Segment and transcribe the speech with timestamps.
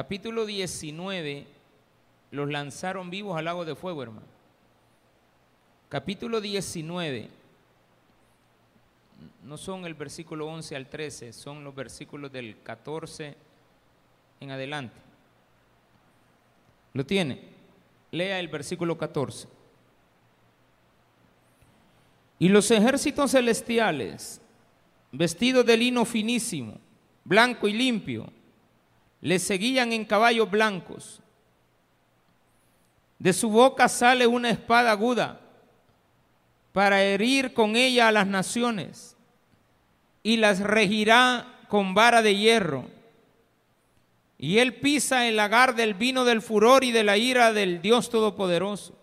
[0.00, 1.44] capítulo 19,
[2.30, 4.26] los lanzaron vivos al lago de fuego, hermano.
[5.90, 7.28] Capítulo 19,
[9.44, 13.36] no son el versículo 11 al 13, son los versículos del 14
[14.40, 14.96] en adelante.
[16.94, 17.38] ¿Lo tiene?
[18.10, 19.48] Lea el versículo 14.
[22.38, 24.40] Y los ejércitos celestiales,
[25.12, 26.78] vestidos de lino finísimo,
[27.22, 28.32] blanco y limpio,
[29.20, 31.20] le seguían en caballos blancos.
[33.18, 35.40] De su boca sale una espada aguda
[36.72, 39.16] para herir con ella a las naciones
[40.22, 42.88] y las regirá con vara de hierro.
[44.38, 48.08] Y él pisa el lagar del vino del furor y de la ira del Dios
[48.08, 48.96] Todopoderoso.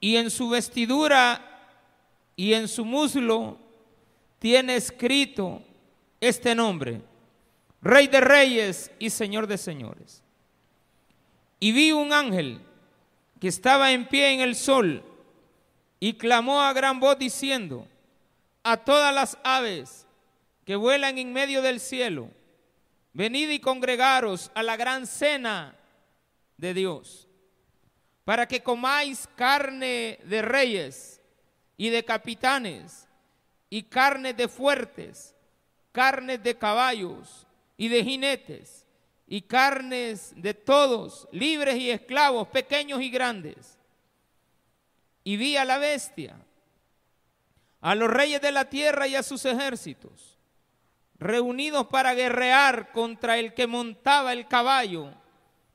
[0.00, 1.46] Y en su vestidura
[2.34, 3.58] y en su muslo
[4.40, 5.62] tiene escrito
[6.20, 7.02] este nombre,
[7.82, 10.22] Rey de Reyes y Señor de Señores.
[11.58, 12.60] Y vi un ángel
[13.40, 15.02] que estaba en pie en el sol
[15.98, 17.86] y clamó a gran voz diciendo,
[18.62, 20.06] a todas las aves
[20.64, 22.30] que vuelan en medio del cielo,
[23.14, 25.74] venid y congregaros a la gran cena
[26.58, 27.28] de Dios,
[28.24, 31.20] para que comáis carne de reyes
[31.78, 33.06] y de capitanes,
[33.70, 35.34] y carne de fuertes,
[35.92, 37.46] carnes de caballos
[37.80, 38.84] y de jinetes,
[39.26, 43.78] y carnes de todos, libres y esclavos, pequeños y grandes.
[45.24, 46.36] Y vi a la bestia
[47.80, 50.36] a los reyes de la tierra y a sus ejércitos,
[51.18, 55.14] reunidos para guerrear contra el que montaba el caballo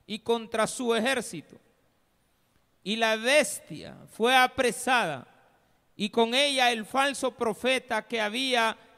[0.06, 1.60] y contra su ejército.
[2.84, 5.28] Y la bestia fue apresada
[5.96, 8.78] y con ella el falso profeta que había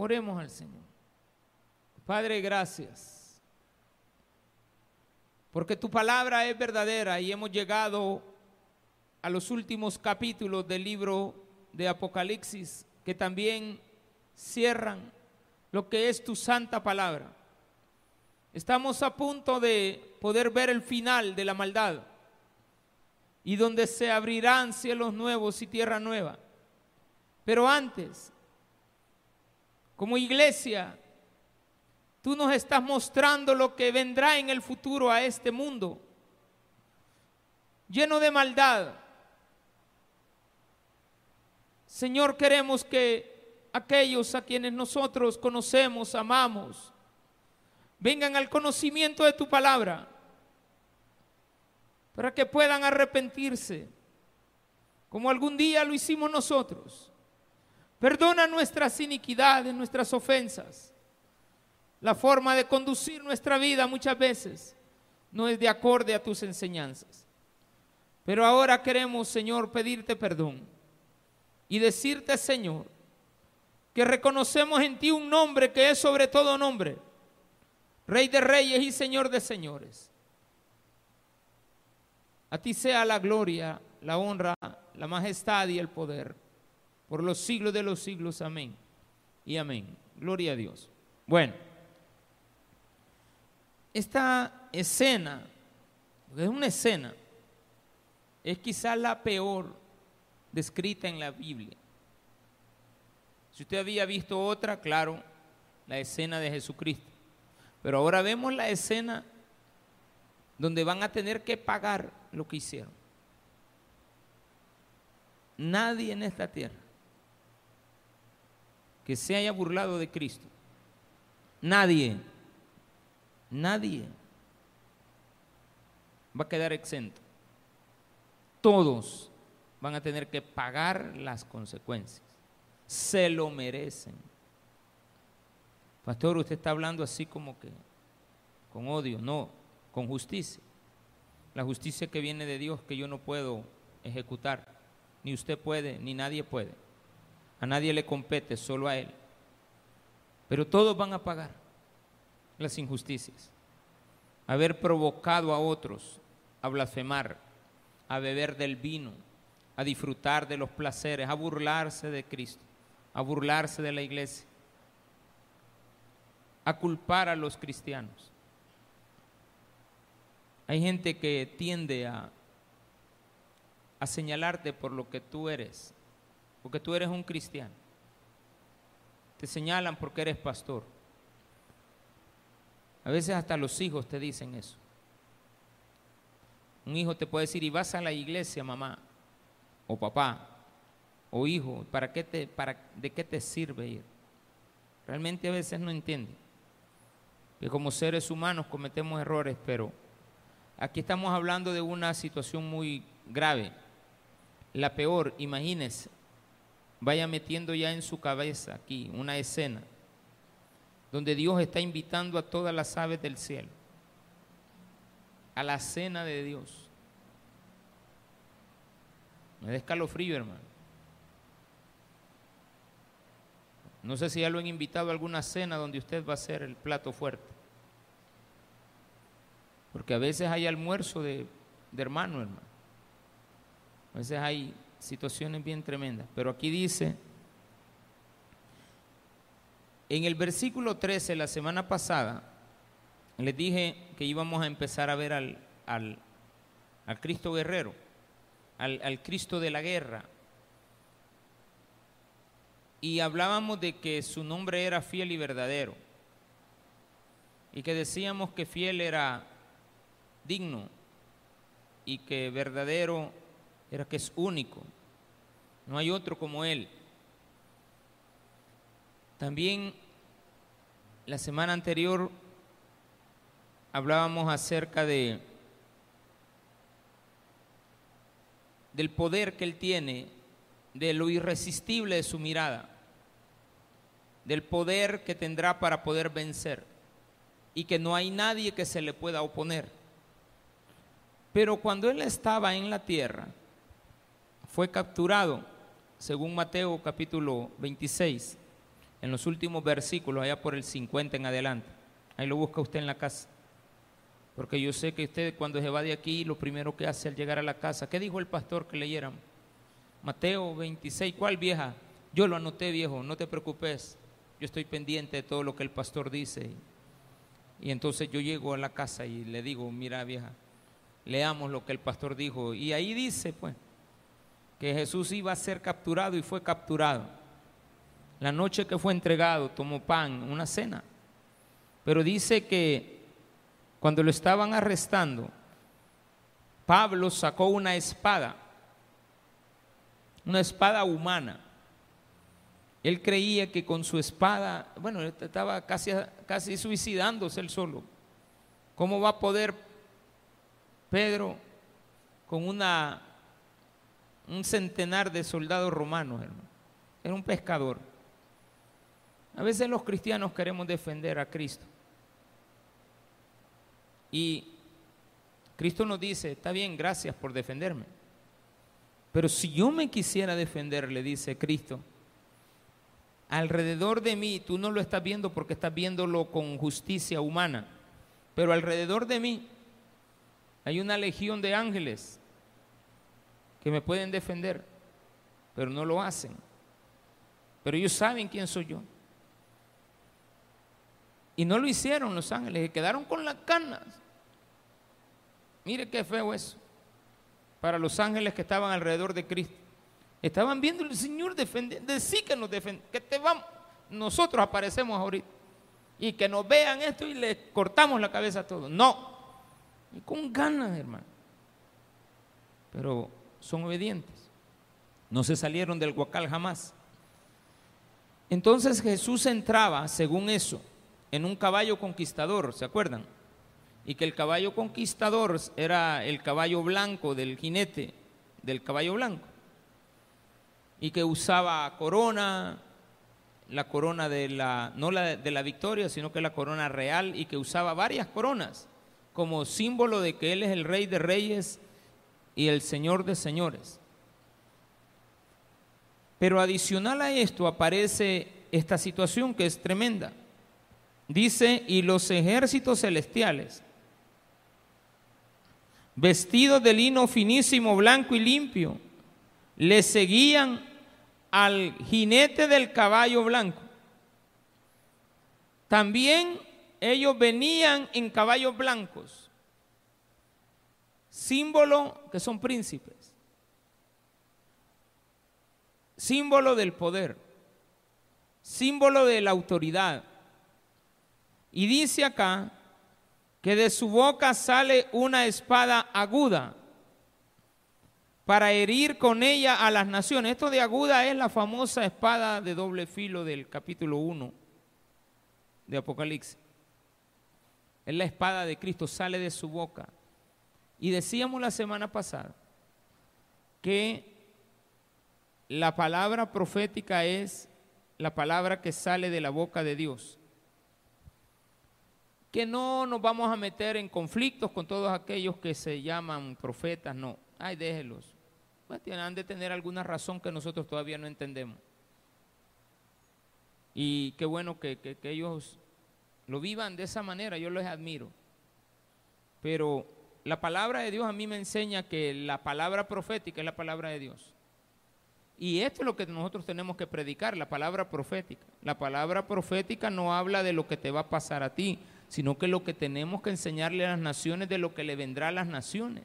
[0.00, 0.84] Oremos al Señor.
[2.06, 3.42] Padre, gracias.
[5.50, 8.22] Porque tu palabra es verdadera y hemos llegado
[9.20, 11.34] a los últimos capítulos del libro
[11.72, 13.80] de Apocalipsis que también
[14.36, 15.10] cierran
[15.72, 17.32] lo que es tu santa palabra.
[18.52, 22.02] Estamos a punto de poder ver el final de la maldad
[23.42, 26.38] y donde se abrirán cielos nuevos y tierra nueva.
[27.44, 28.32] Pero antes,
[29.98, 30.96] como iglesia,
[32.22, 36.00] tú nos estás mostrando lo que vendrá en el futuro a este mundo,
[37.88, 38.94] lleno de maldad,
[41.84, 46.92] Señor, queremos que aquellos a quienes nosotros conocemos, amamos,
[47.98, 50.08] vengan al conocimiento de tu palabra,
[52.14, 53.88] para que puedan arrepentirse,
[55.08, 57.07] como algún día lo hicimos nosotros.
[57.98, 60.92] Perdona nuestras iniquidades, nuestras ofensas.
[62.00, 64.76] La forma de conducir nuestra vida muchas veces
[65.32, 67.26] no es de acorde a tus enseñanzas.
[68.24, 70.60] Pero ahora queremos, Señor, pedirte perdón
[71.68, 72.86] y decirte, Señor,
[73.92, 76.98] que reconocemos en ti un nombre que es sobre todo nombre,
[78.06, 80.10] Rey de reyes y Señor de señores.
[82.48, 84.54] A ti sea la gloria, la honra,
[84.94, 86.34] la majestad y el poder
[87.08, 88.42] por los siglos de los siglos.
[88.42, 88.74] Amén.
[89.44, 89.96] Y amén.
[90.16, 90.88] Gloria a Dios.
[91.26, 91.54] Bueno,
[93.92, 95.46] esta escena,
[96.36, 97.14] es una escena,
[98.44, 99.74] es quizás la peor
[100.52, 101.76] descrita en la Biblia.
[103.52, 105.22] Si usted había visto otra, claro,
[105.86, 107.10] la escena de Jesucristo.
[107.82, 109.24] Pero ahora vemos la escena
[110.58, 112.92] donde van a tener que pagar lo que hicieron.
[115.56, 116.77] Nadie en esta tierra
[119.08, 120.46] que se haya burlado de Cristo,
[121.62, 122.18] nadie,
[123.50, 124.06] nadie
[126.38, 127.18] va a quedar exento.
[128.60, 129.30] Todos
[129.80, 132.20] van a tener que pagar las consecuencias.
[132.86, 134.14] Se lo merecen.
[136.04, 137.70] Pastor, usted está hablando así como que
[138.74, 139.48] con odio, no,
[139.90, 140.62] con justicia.
[141.54, 143.64] La justicia que viene de Dios que yo no puedo
[144.04, 144.66] ejecutar,
[145.24, 146.87] ni usted puede, ni nadie puede.
[147.60, 149.12] A nadie le compete, solo a Él.
[150.48, 151.50] Pero todos van a pagar.
[152.58, 153.50] las injusticias,
[154.48, 156.20] haber provocado a otros
[156.60, 157.38] a blasfemar,
[158.08, 159.12] a beber del vino,
[159.76, 162.62] a disfrutar de los placeres, a burlarse de Cristo,
[163.14, 164.44] a burlarse de la iglesia,
[166.64, 168.32] a culpar a los cristianos.
[170.66, 172.30] Hay gente que tiende a,
[174.00, 175.94] a señalarte por lo que tú eres,
[176.68, 177.72] porque tú eres un cristiano.
[179.38, 180.84] Te señalan porque eres pastor.
[183.06, 184.76] A veces hasta los hijos te dicen eso.
[186.84, 188.98] Un hijo te puede decir, y vas a la iglesia, mamá,
[189.86, 190.46] o papá,
[191.30, 194.02] o hijo, ¿para qué te, para, ¿de qué te sirve ir?
[195.06, 196.32] Realmente a veces no entiende.
[197.60, 199.90] Que como seres humanos cometemos errores, pero
[200.76, 203.72] aquí estamos hablando de una situación muy grave.
[204.74, 206.10] La peor, imagínese,
[207.00, 209.82] vaya metiendo ya en su cabeza aquí una escena
[211.12, 213.78] donde Dios está invitando a todas las aves del cielo
[215.58, 216.88] a la cena de Dios.
[219.60, 220.60] Me da escalofrío, hermano.
[224.04, 226.62] No sé si ya lo han invitado a alguna cena donde usted va a ser
[226.62, 227.42] el plato fuerte.
[229.92, 231.48] Porque a veces hay almuerzo de,
[231.90, 232.68] de hermano, hermano.
[234.14, 236.26] A veces hay situaciones bien tremendas.
[236.34, 237.16] Pero aquí dice,
[240.08, 242.42] en el versículo 13, la semana pasada,
[243.36, 246.18] les dije que íbamos a empezar a ver al, al,
[247.20, 247.94] Cristo guerrero,
[248.78, 250.24] al, al Cristo de la guerra.
[253.00, 255.94] Y hablábamos de que su nombre era fiel y verdadero.
[257.72, 259.46] Y que decíamos que fiel era
[260.44, 260.88] digno
[262.04, 263.30] y que verdadero
[263.90, 264.82] era que es único.
[265.86, 266.88] No hay otro como Él.
[269.38, 269.94] También
[271.26, 272.30] la semana anterior
[273.92, 275.40] hablábamos acerca de
[278.92, 280.26] del poder que Él tiene,
[280.92, 282.88] de lo irresistible de su mirada,
[284.44, 286.82] del poder que tendrá para poder vencer
[287.74, 289.88] y que no hay nadie que se le pueda oponer.
[291.52, 293.46] Pero cuando Él estaba en la tierra,
[294.68, 295.64] fue capturado,
[296.18, 298.56] según Mateo capítulo 26,
[299.22, 301.88] en los últimos versículos, allá por el 50 en adelante.
[302.36, 303.48] Ahí lo busca usted en la casa.
[304.54, 307.34] Porque yo sé que usted cuando se va de aquí, lo primero que hace al
[307.34, 309.34] llegar a la casa, ¿qué dijo el pastor que leyeran?
[310.22, 311.94] Mateo 26, ¿cuál vieja?
[312.32, 314.18] Yo lo anoté viejo, no te preocupes,
[314.60, 316.70] yo estoy pendiente de todo lo que el pastor dice.
[317.80, 320.52] Y entonces yo llego a la casa y le digo, mira vieja,
[321.24, 322.74] leamos lo que el pastor dijo.
[322.74, 323.74] Y ahí dice, pues,
[324.78, 327.26] que Jesús iba a ser capturado y fue capturado.
[328.40, 331.02] La noche que fue entregado, tomó pan, una cena.
[332.04, 333.26] Pero dice que
[333.98, 335.50] cuando lo estaban arrestando,
[336.86, 338.56] Pablo sacó una espada,
[340.46, 341.60] una espada humana.
[343.02, 346.12] Él creía que con su espada, bueno, estaba casi,
[346.46, 348.02] casi suicidándose él solo.
[348.94, 349.74] ¿Cómo va a poder
[351.10, 351.56] Pedro
[352.46, 353.22] con una,
[354.48, 356.68] un centenar de soldados romanos, hermano?
[357.22, 357.98] Era un pescador.
[359.56, 361.84] A veces los cristianos queremos defender a Cristo.
[364.30, 364.68] Y
[365.76, 368.04] Cristo nos dice, está bien, gracias por defenderme.
[369.32, 372.00] Pero si yo me quisiera defender, le dice Cristo,
[373.48, 377.86] alrededor de mí, tú no lo estás viendo porque estás viéndolo con justicia humana,
[378.54, 379.68] pero alrededor de mí
[380.84, 382.37] hay una legión de ángeles
[383.88, 384.84] que me pueden defender,
[385.74, 386.54] pero no lo hacen.
[387.82, 389.00] Pero ellos saben quién soy yo.
[391.56, 394.02] Y no lo hicieron los ángeles, se quedaron con las canas.
[395.86, 396.76] Mire qué feo eso.
[397.80, 399.74] Para los ángeles que estaban alrededor de Cristo.
[400.42, 403.64] Estaban viendo el Señor defender, decir que nos defiende, que te vamos,
[404.10, 405.48] nosotros aparecemos ahorita.
[406.18, 408.90] Y que nos vean esto y les cortamos la cabeza a todos.
[408.90, 409.38] No.
[410.12, 411.24] Y con ganas, hermano.
[412.92, 413.37] Pero
[413.68, 414.48] son obedientes.
[415.28, 416.94] No se salieron del guacal jamás.
[418.48, 420.80] Entonces Jesús entraba, según eso,
[421.30, 423.26] en un caballo conquistador, ¿se acuerdan?
[424.06, 428.14] Y que el caballo conquistador era el caballo blanco del jinete
[428.62, 429.46] del caballo blanco.
[430.98, 432.78] Y que usaba corona,
[433.68, 437.44] la corona de la, no la de la victoria, sino que la corona real, y
[437.44, 438.88] que usaba varias coronas
[439.34, 441.80] como símbolo de que Él es el rey de reyes
[442.58, 443.98] y el señor de señores.
[446.38, 450.32] Pero adicional a esto aparece esta situación que es tremenda
[451.28, 453.82] dice, y los ejércitos celestiales,
[456.16, 458.98] vestidos de lino finísimo, blanco y limpio,
[459.76, 460.84] le seguían
[461.50, 463.82] al jinete del caballo blanco.
[465.86, 466.58] También
[467.00, 469.47] ellos venían en caballos blancos,
[471.38, 473.32] símbolo que son príncipes,
[476.16, 477.36] símbolo del poder,
[478.60, 480.24] símbolo de la autoridad.
[481.70, 482.72] Y dice acá
[483.62, 486.74] que de su boca sale una espada aguda
[488.44, 490.52] para herir con ella a las naciones.
[490.52, 494.52] Esto de aguda es la famosa espada de doble filo del capítulo 1
[495.86, 496.58] de Apocalipsis.
[498.04, 500.08] Es la espada de Cristo, sale de su boca.
[500.98, 502.54] Y decíamos la semana pasada
[503.80, 504.36] que
[505.68, 507.68] la palabra profética es
[508.16, 510.38] la palabra que sale de la boca de Dios.
[512.50, 517.14] Que no nos vamos a meter en conflictos con todos aquellos que se llaman profetas,
[517.14, 517.38] no.
[517.58, 518.34] Ay, déjelos.
[518.88, 521.78] Pues han de tener alguna razón que nosotros todavía no entendemos.
[523.94, 525.78] Y qué bueno que, que ellos
[526.46, 528.30] lo vivan de esa manera, yo les admiro.
[529.60, 530.06] Pero
[530.48, 534.08] la palabra de Dios a mí me enseña que la palabra profética es la palabra
[534.08, 534.54] de Dios.
[535.58, 538.64] Y esto es lo que nosotros tenemos que predicar, la palabra profética.
[538.82, 542.56] La palabra profética no habla de lo que te va a pasar a ti, sino
[542.56, 545.52] que lo que tenemos que enseñarle a las naciones de lo que le vendrá a
[545.52, 546.24] las naciones.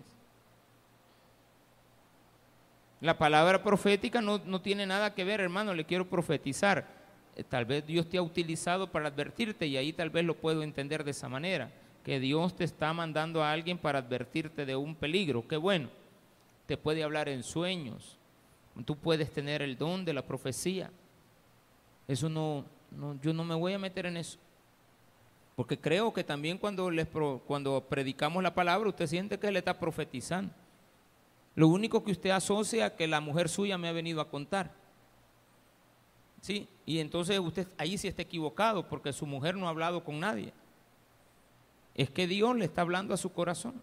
[3.02, 6.88] La palabra profética no, no tiene nada que ver, hermano, le quiero profetizar.
[7.36, 10.64] Eh, tal vez Dios te ha utilizado para advertirte y ahí tal vez lo puedo
[10.64, 11.72] entender de esa manera,
[12.04, 15.48] que Dios te está mandando a alguien para advertirte de un peligro.
[15.48, 15.90] Qué bueno,
[16.66, 18.18] te puede hablar en sueños,
[18.86, 20.92] tú puedes tener el don de la profecía.
[22.08, 24.38] Eso no, no yo no me voy a meter en eso.
[25.56, 27.08] Porque creo que también cuando, les
[27.46, 30.54] cuando predicamos la palabra, usted siente que le está profetizando.
[31.56, 34.72] Lo único que usted asocia que la mujer suya me ha venido a contar.
[36.42, 36.68] ¿Sí?
[36.86, 40.52] Y entonces usted ahí sí está equivocado porque su mujer no ha hablado con nadie.
[41.96, 43.82] Es que Dios le está hablando a su corazón.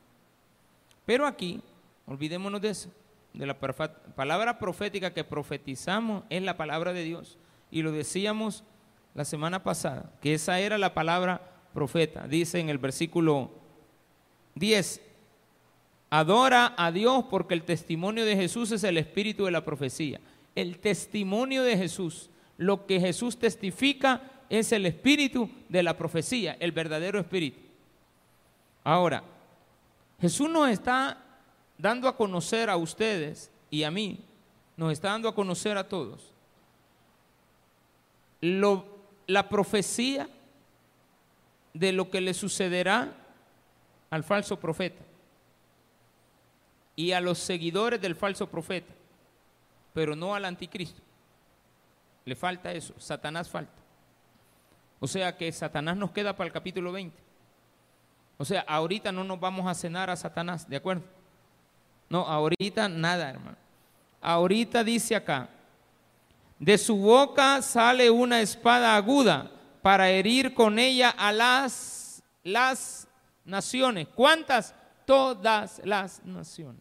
[1.06, 1.60] Pero aquí,
[2.06, 2.90] olvidémonos de eso,
[3.32, 7.38] de la palabra profética que profetizamos es la palabra de Dios.
[7.70, 8.64] Y lo decíamos
[9.14, 11.40] la semana pasada, que esa era la palabra
[11.72, 12.26] profeta.
[12.26, 13.50] Dice en el versículo
[14.56, 15.00] 10,
[16.10, 20.20] adora a Dios porque el testimonio de Jesús es el espíritu de la profecía.
[20.54, 26.72] El testimonio de Jesús lo que Jesús testifica es el espíritu de la profecía, el
[26.72, 27.58] verdadero espíritu.
[28.82, 29.22] Ahora,
[30.20, 31.18] Jesús nos está
[31.78, 34.25] dando a conocer a ustedes y a mí,
[34.76, 36.32] nos está dando a conocer a todos
[38.40, 40.28] la profecía
[41.75, 43.14] de lo que le sucederá
[44.10, 45.02] al falso profeta
[46.96, 48.92] y a los seguidores del falso profeta,
[49.92, 51.00] pero no al anticristo.
[52.25, 53.72] Le falta eso, Satanás falta.
[54.99, 57.29] O sea que Satanás nos queda para el capítulo 20.
[58.40, 61.02] O sea, ahorita no nos vamos a cenar a Satanás, ¿de acuerdo?
[62.09, 63.59] No, ahorita nada, hermano.
[64.18, 65.50] Ahorita dice acá,
[66.59, 69.50] de su boca sale una espada aguda
[69.82, 73.06] para herir con ella a las, las
[73.44, 74.09] naciones.
[74.09, 74.75] ¿Cuántas?
[75.04, 76.80] Todas las naciones.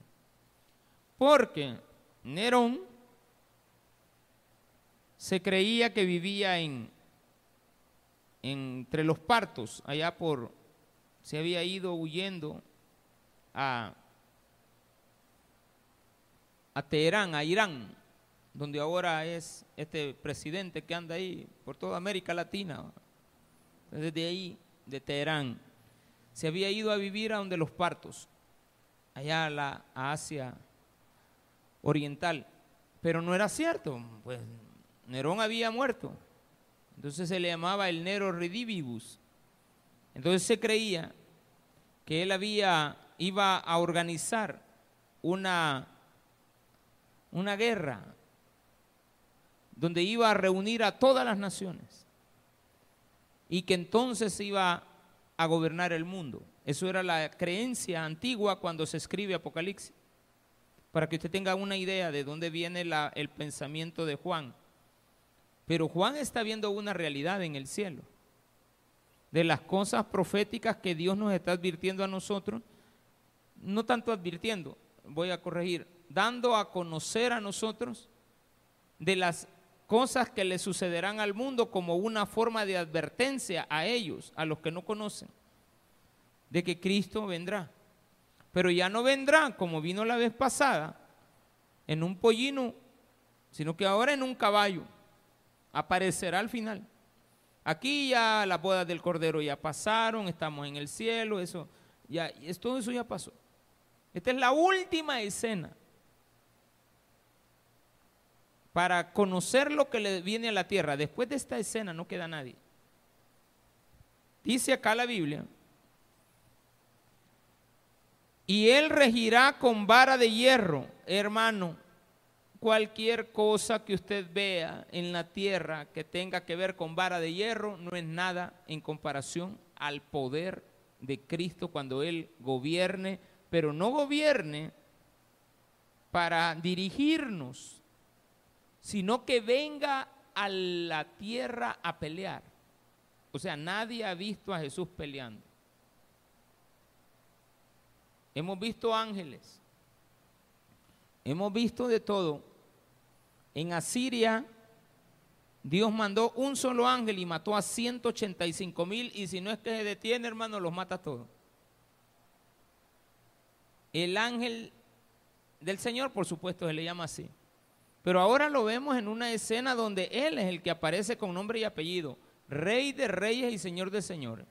[1.18, 1.76] Porque
[2.24, 2.80] Nerón
[5.18, 6.90] se creía que vivía en,
[8.44, 10.58] entre los partos, allá por,
[11.30, 12.64] se había ido huyendo
[13.54, 13.94] a,
[16.90, 17.96] Teherán, a Irán,
[18.52, 22.92] donde ahora es este presidente que anda ahí por toda América Latina,
[23.92, 24.58] desde ahí,
[24.88, 25.62] de Teherán,
[26.34, 28.28] se había ido a vivir a donde los partos,
[29.14, 30.56] allá a la Asia
[31.84, 32.48] Oriental,
[33.02, 34.42] pero no era cierto, pues
[35.06, 36.12] Nerón había muerto.
[36.96, 39.20] Entonces se le llamaba el Nero Redivivus.
[40.16, 41.14] Entonces se creía
[42.10, 44.64] que él había, iba a organizar
[45.22, 45.88] una,
[47.32, 48.04] una guerra
[49.76, 52.08] donde iba a reunir a todas las naciones
[53.48, 54.82] y que entonces iba
[55.38, 56.42] a gobernar el mundo.
[56.66, 59.94] Eso era la creencia antigua cuando se escribe Apocalipsis,
[60.92, 62.82] para que usted tenga una idea de dónde viene
[63.14, 64.56] el pensamiento de Juan.
[65.68, 68.02] Pero Juan está viendo una realidad en el cielo,
[69.32, 72.62] de las cosas proféticas que Dios nos está advirtiendo a nosotros,
[73.56, 78.10] no tanto advirtiendo, voy a corregir, dando a conocer a nosotros
[78.98, 79.48] de las
[79.88, 84.60] cosas que le sucederán al mundo como una forma de advertencia a ellos, a los
[84.60, 85.30] que no conocen,
[86.50, 87.72] de que Cristo vendrá.
[88.52, 91.00] Pero ya no vendrá como vino la vez pasada,
[91.88, 92.76] en un pollino,
[93.50, 94.84] sino que ahora en un caballo.
[95.72, 96.86] Aparecerá al final.
[97.70, 101.68] Aquí ya las bodas del Cordero ya pasaron, estamos en el cielo, eso
[102.08, 103.32] ya, todo eso ya pasó.
[104.12, 105.70] Esta es la última escena
[108.74, 110.98] para conocer lo que le viene a la tierra.
[110.98, 112.56] Después de esta escena no queda nadie.
[114.44, 115.46] Dice acá la Biblia,
[118.48, 121.78] y él regirá con vara de hierro, hermano.
[122.60, 127.34] Cualquier cosa que usted vea en la tierra que tenga que ver con vara de
[127.34, 130.64] hierro no es nada en comparación al poder
[131.00, 134.74] de Cristo cuando Él gobierne, pero no gobierne
[136.12, 137.82] para dirigirnos,
[138.82, 142.44] sino que venga a la tierra a pelear.
[143.32, 145.42] O sea, nadie ha visto a Jesús peleando.
[148.34, 149.62] Hemos visto ángeles.
[151.24, 152.49] Hemos visto de todo.
[153.54, 154.46] En Asiria,
[155.64, 159.12] Dios mandó un solo ángel y mató a 185 mil.
[159.14, 161.28] Y si no es que se detiene, hermano, los mata todos.
[163.92, 164.72] El ángel
[165.60, 167.30] del Señor, por supuesto, se le llama así.
[168.04, 171.60] Pero ahora lo vemos en una escena donde Él es el que aparece con nombre
[171.60, 174.48] y apellido, Rey de reyes y Señor de señores.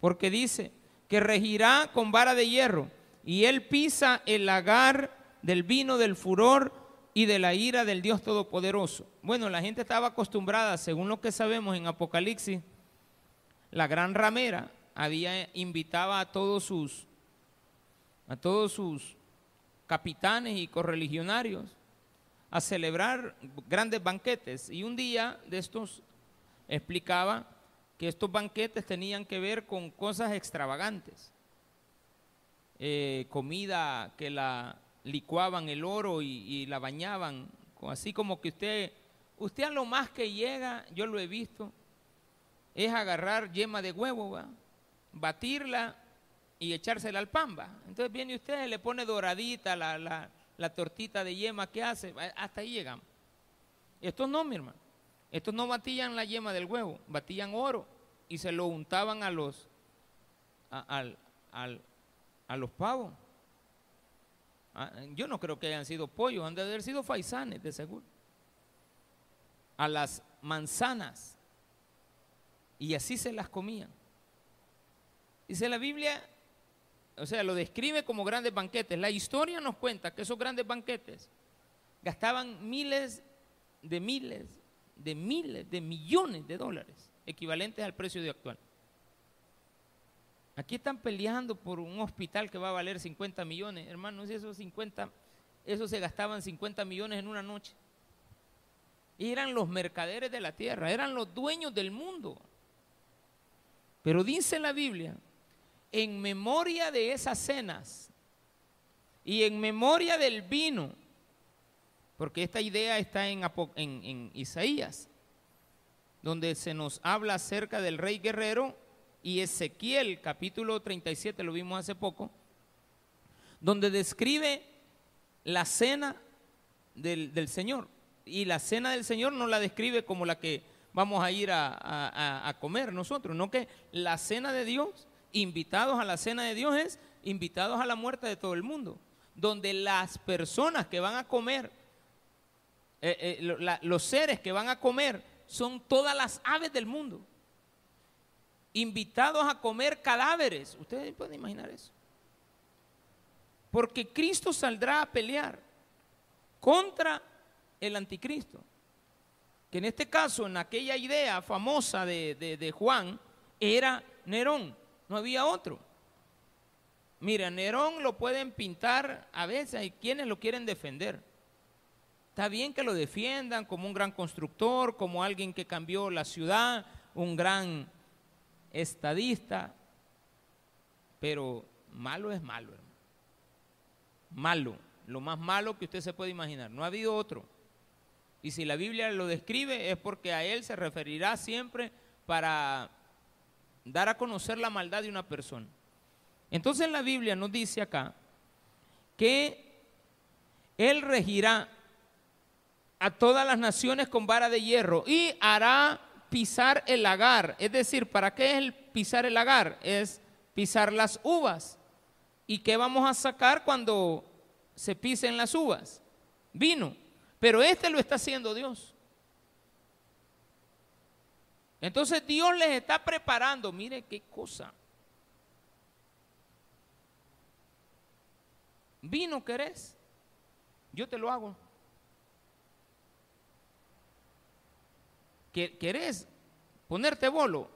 [0.00, 0.72] Porque dice
[1.06, 2.88] que regirá con vara de hierro
[3.24, 6.72] y Él pisa el lagar del vino del furor
[7.14, 9.06] y de la ira del Dios Todopoderoso.
[9.22, 12.60] Bueno, la gente estaba acostumbrada, según lo que sabemos en Apocalipsis,
[13.70, 17.06] la gran ramera había invitaba a todos sus
[18.28, 19.16] a todos sus
[19.86, 21.64] capitanes y correligionarios
[22.50, 23.34] a celebrar
[23.68, 24.70] grandes banquetes.
[24.70, 26.02] Y un día de estos
[26.68, 27.46] explicaba
[27.98, 31.32] que estos banquetes tenían que ver con cosas extravagantes.
[32.78, 37.48] Eh, comida que la licuaban el oro y, la bañaban,
[37.88, 38.92] así como que usted,
[39.38, 41.72] usted a lo más que llega, yo lo he visto,
[42.74, 44.40] es agarrar yema de huevo,
[45.12, 45.96] batirla
[46.58, 47.56] y echársela al pan.
[47.86, 50.30] Entonces viene usted, le pone doradita la, la
[50.62, 53.04] la tortita de yema que hace, hasta ahí llegamos.
[54.00, 54.78] Estos no, mi hermano.
[55.30, 57.86] Estos no batían la yema del huevo, batían oro
[58.28, 59.68] y se lo untaban a los,
[60.70, 61.04] a,
[62.56, 63.12] los pavos.
[64.74, 68.04] Ah, yo no creo que hayan sido pollos, han de haber sido faisanes, de seguro.
[69.76, 71.36] A las manzanas.
[72.78, 73.90] Y así se las comían.
[75.46, 76.22] Dice la Biblia
[77.16, 78.98] o sea, lo describe como grandes banquetes.
[78.98, 81.28] La historia nos cuenta que esos grandes banquetes
[82.02, 83.22] gastaban miles
[83.82, 84.60] de miles,
[84.96, 88.58] de miles, de millones de dólares, equivalentes al precio de actual.
[90.56, 93.88] Aquí están peleando por un hospital que va a valer 50 millones.
[93.88, 95.10] Hermanos, esos 50,
[95.64, 97.72] esos se gastaban 50 millones en una noche.
[99.18, 102.40] Y eran los mercaderes de la tierra, eran los dueños del mundo.
[104.02, 105.14] Pero dice la Biblia
[105.92, 108.08] en memoria de esas cenas
[109.24, 110.90] y en memoria del vino,
[112.16, 115.08] porque esta idea está en, Isaías,
[116.22, 118.76] donde se nos habla acerca del rey guerrero,
[119.22, 122.30] y Ezequiel capítulo 37, lo vimos hace poco,
[123.60, 124.62] donde describe
[125.44, 126.16] la cena
[126.94, 127.88] del, Señor.
[128.24, 132.48] Y la cena del Señor no la describe como la que vamos a ir a,
[132.48, 136.76] a comer nosotros, no que la cena de Dios invitados a la cena de Dios
[136.76, 138.98] es invitados a la muerte de todo el mundo,
[139.34, 141.70] donde las personas que van a comer,
[143.00, 147.24] eh, eh, los seres que van a comer son todas las aves del mundo,
[148.72, 150.76] invitados a comer cadáveres.
[150.80, 151.90] Ustedes pueden imaginar eso.
[153.70, 155.58] Porque Cristo saldrá a pelear
[156.60, 157.22] contra
[157.80, 158.62] el anticristo.
[159.70, 163.18] Que en este caso, en aquella idea famosa de, de Juan,
[163.58, 164.76] era Nerón
[165.12, 165.78] no había otro.
[167.20, 171.22] Mira, Nerón lo pueden pintar a veces, hay quienes lo quieren defender.
[172.30, 176.86] Está bien que lo defiendan como un gran constructor, como alguien que cambió la ciudad,
[177.14, 177.91] un gran
[178.72, 179.74] estadista,
[181.20, 182.72] pero malo es malo.
[184.30, 186.70] Malo, lo más malo que usted se puede imaginar.
[186.70, 187.44] No ha habido otro.
[188.42, 191.92] Y si la Biblia lo describe es porque a él se referirá siempre
[192.26, 192.90] para
[193.84, 195.66] dar a conocer la maldad de una persona.
[196.50, 198.14] Entonces la Biblia nos dice acá
[199.16, 199.72] que
[200.76, 201.68] Él regirá
[202.98, 206.00] a todas las naciones con vara de hierro y hará
[206.32, 207.54] pisar el lagar.
[207.58, 209.78] Es decir, ¿para qué es el pisar el lagar?
[209.82, 210.18] Es
[210.54, 211.78] pisar las uvas.
[212.46, 214.24] ¿Y qué vamos a sacar cuando
[214.74, 216.00] se pisen las uvas?
[216.54, 216.96] Vino.
[217.38, 218.94] Pero este lo está haciendo Dios.
[221.82, 224.72] Entonces Dios les está preparando, mire qué cosa.
[229.02, 229.98] Vino querés,
[230.92, 231.54] yo te lo hago.
[235.52, 236.26] ¿Querés
[236.88, 237.70] ponerte bolo?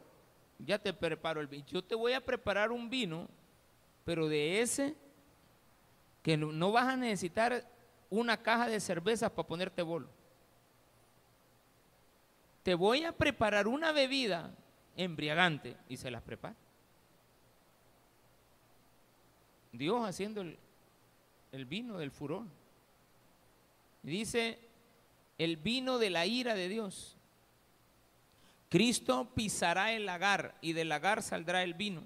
[0.59, 1.67] Ya te preparo el vino.
[1.67, 3.29] Yo te voy a preparar un vino,
[4.05, 4.95] pero de ese
[6.23, 7.71] que no, vas a necesitar
[8.11, 10.09] una caja de cervezas para ponerte bolo.
[12.63, 14.53] Te voy a preparar una bebida
[14.97, 16.57] embriagante y se las prepara.
[19.71, 20.59] Dios haciendo el,
[21.53, 22.45] el vino del furor.
[24.03, 24.59] Dice,
[25.39, 27.16] el vino de la ira de Dios.
[28.69, 32.03] Cristo pisará el lagar y del lagar saldrá el vino.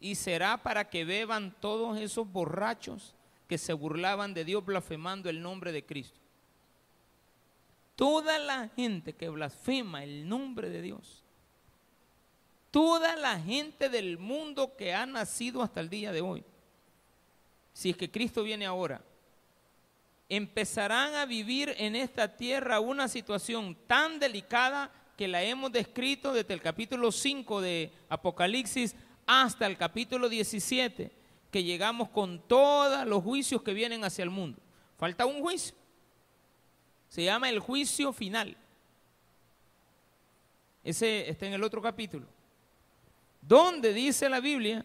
[0.00, 3.14] Y será para que beban todos esos borrachos
[3.48, 6.18] que se burlaban de Dios blasfemando el nombre de Cristo.
[7.96, 11.22] Toda la gente que blasfema el nombre de Dios,
[12.70, 16.42] toda la gente del mundo que ha nacido hasta el día de hoy,
[17.72, 19.02] si es que Cristo viene ahora,
[20.28, 26.54] empezarán a vivir en esta tierra una situación tan delicada que la hemos descrito desde
[26.54, 28.94] el capítulo 5 de Apocalipsis
[29.26, 31.10] hasta el capítulo 17,
[31.50, 34.58] que llegamos con todos los juicios que vienen hacia el mundo.
[34.98, 35.74] Falta un juicio.
[37.08, 38.56] Se llama el juicio final.
[40.82, 42.26] Ese está en el otro capítulo.
[43.40, 44.84] Donde dice la Biblia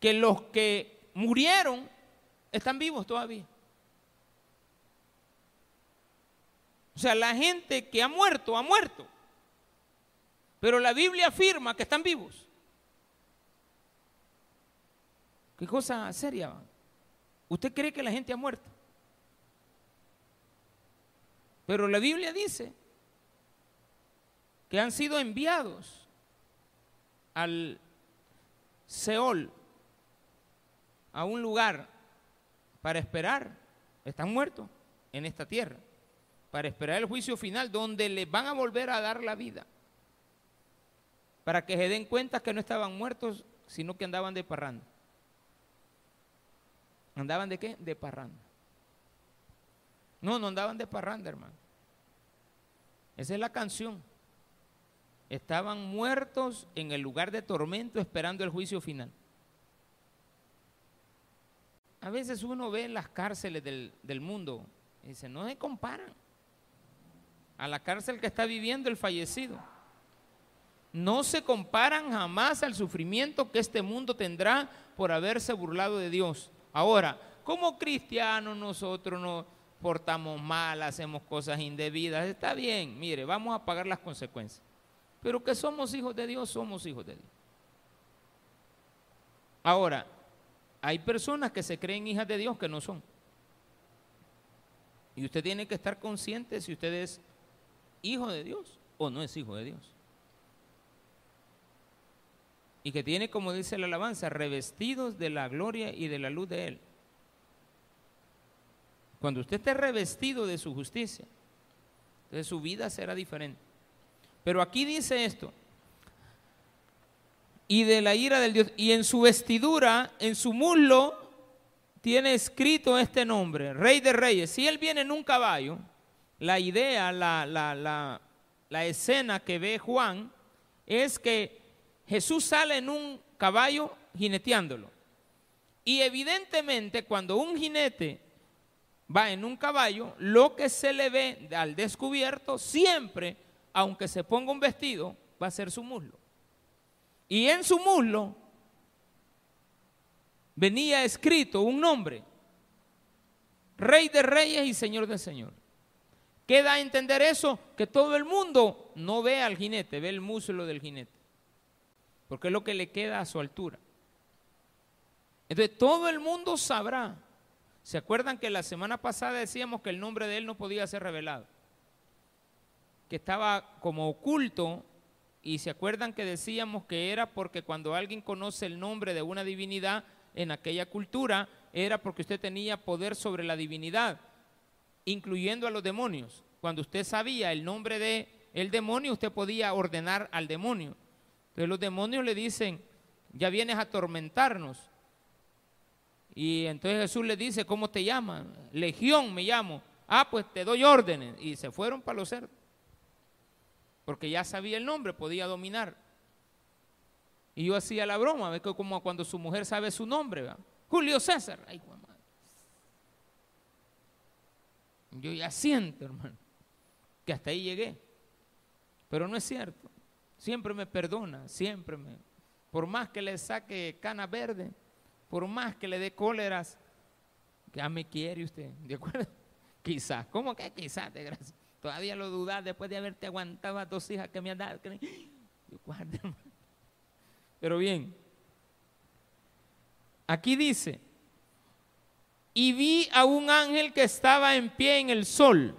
[0.00, 1.88] que los que murieron,
[2.52, 3.44] están vivos todavía.
[6.98, 9.06] O sea, la gente que ha muerto, ha muerto.
[10.58, 12.44] Pero la Biblia afirma que están vivos.
[15.56, 16.52] Qué cosa seria.
[17.46, 18.68] ¿Usted cree que la gente ha muerto?
[21.66, 22.72] Pero la Biblia dice
[24.68, 26.04] que han sido enviados
[27.32, 27.78] al
[28.88, 29.52] Seol,
[31.12, 31.88] a un lugar
[32.82, 33.56] para esperar,
[34.04, 34.68] están muertos
[35.12, 35.76] en esta tierra,
[36.50, 39.66] para esperar el juicio final donde les van a volver a dar la vida,
[41.44, 44.84] para que se den cuenta que no estaban muertos, sino que andaban de parranda.
[47.14, 47.76] ¿Andaban de qué?
[47.78, 48.38] De parranda.
[50.20, 51.54] No, no andaban de parranda, hermano.
[53.16, 54.02] Esa es la canción.
[55.28, 59.10] Estaban muertos en el lugar de tormento esperando el juicio final.
[62.00, 64.64] A veces uno ve en las cárceles del, mundo
[65.02, 66.14] y dice, no se comparan
[67.58, 69.58] a la cárcel que está viviendo el fallecido.
[70.92, 76.50] No se comparan jamás al sufrimiento que este mundo tendrá por haberse burlado de Dios.
[76.72, 79.44] Ahora, como cristianos nosotros nos
[79.82, 84.62] portamos mal, hacemos cosas indebidas, está bien, mire, vamos a pagar las consecuencias.
[85.20, 87.28] Pero que somos hijos de Dios, somos hijos de Dios.
[89.62, 90.06] Ahora,
[90.80, 93.02] hay personas que se creen hijas de Dios que no son.
[95.16, 97.20] Y usted tiene que estar consciente si usted es
[98.02, 99.94] hijo de Dios o no es hijo de Dios.
[102.82, 106.48] Y que tiene, como dice la alabanza, revestidos de la gloria y de la luz
[106.48, 106.78] de Él.
[109.20, 111.24] Cuando usted esté revestido de su justicia,
[112.24, 113.60] entonces su vida será diferente.
[114.44, 115.52] Pero aquí dice esto,
[117.68, 118.72] y de la ira del Dios.
[118.76, 121.28] Y en su vestidura, en su muslo,
[122.00, 124.50] tiene escrito este nombre, Rey de Reyes.
[124.50, 125.78] Si él viene en un caballo,
[126.38, 128.20] la idea, la, la,
[128.68, 130.32] la escena que ve Juan
[130.86, 131.60] es que
[132.06, 134.90] Jesús sale en un caballo jineteándolo.
[135.84, 138.20] Y evidentemente cuando un jinete
[139.14, 143.36] va en un caballo, lo que se le ve al descubierto siempre,
[143.72, 146.18] aunque se ponga un vestido, va a ser su muslo.
[147.28, 148.34] Y en su muslo
[150.54, 152.22] venía escrito un nombre,
[153.76, 155.52] Rey de Reyes y Señor de Señor.
[156.48, 160.64] Queda a entender eso, que todo el mundo no ve al jinete, ve el muslo
[160.64, 161.12] del jinete,
[162.26, 163.78] porque es lo que le queda a su altura.
[165.50, 167.18] Entonces todo el mundo sabrá.
[167.82, 171.02] ¿Se acuerdan que la semana pasada decíamos que el nombre de él no podía ser
[171.02, 171.44] revelado?
[173.10, 174.86] Que estaba como oculto
[175.42, 179.44] y se acuerdan que decíamos que era porque cuando alguien conoce el nombre de una
[179.44, 180.02] divinidad
[180.34, 184.18] en aquella cultura, era porque usted tenía poder sobre la divinidad.
[185.12, 186.44] Incluyendo a los demonios.
[186.60, 190.96] Cuando usted sabía el nombre de el demonio, usted podía ordenar al demonio.
[191.50, 192.82] Entonces los demonios le dicen,
[193.32, 194.78] ya vienes a atormentarnos.
[196.34, 198.52] Y entonces Jesús le dice, ¿cómo te llaman?
[198.72, 199.82] Legión me llamo.
[200.06, 201.34] Ah, pues te doy órdenes.
[201.40, 202.50] Y se fueron para los cerdos.
[204.04, 205.96] Porque ya sabía el nombre, podía dominar.
[207.54, 208.62] Y yo hacía la broma, ¿ves?
[208.62, 210.48] como cuando su mujer sabe su nombre,
[210.88, 211.58] Julio César.
[211.66, 211.80] Ay,
[215.12, 216.36] yo ya siento, hermano,
[217.24, 217.98] que hasta ahí llegué.
[219.08, 219.90] Pero no es cierto.
[220.36, 222.18] Siempre me perdona, siempre me.
[222.70, 224.72] Por más que le saque cana verde,
[225.28, 226.78] por más que le dé cóleras,
[227.72, 229.26] ya me quiere usted, ¿de acuerdo?
[229.82, 231.12] Quizás, ¿cómo que quizás?
[231.14, 231.54] De gracia?
[231.80, 234.80] Todavía lo dudas después de haberte aguantado a dos hijas que me han dado.
[237.60, 238.14] Pero bien,
[240.26, 241.00] aquí dice,
[242.60, 245.76] y vi a un ángel que estaba en pie en el sol.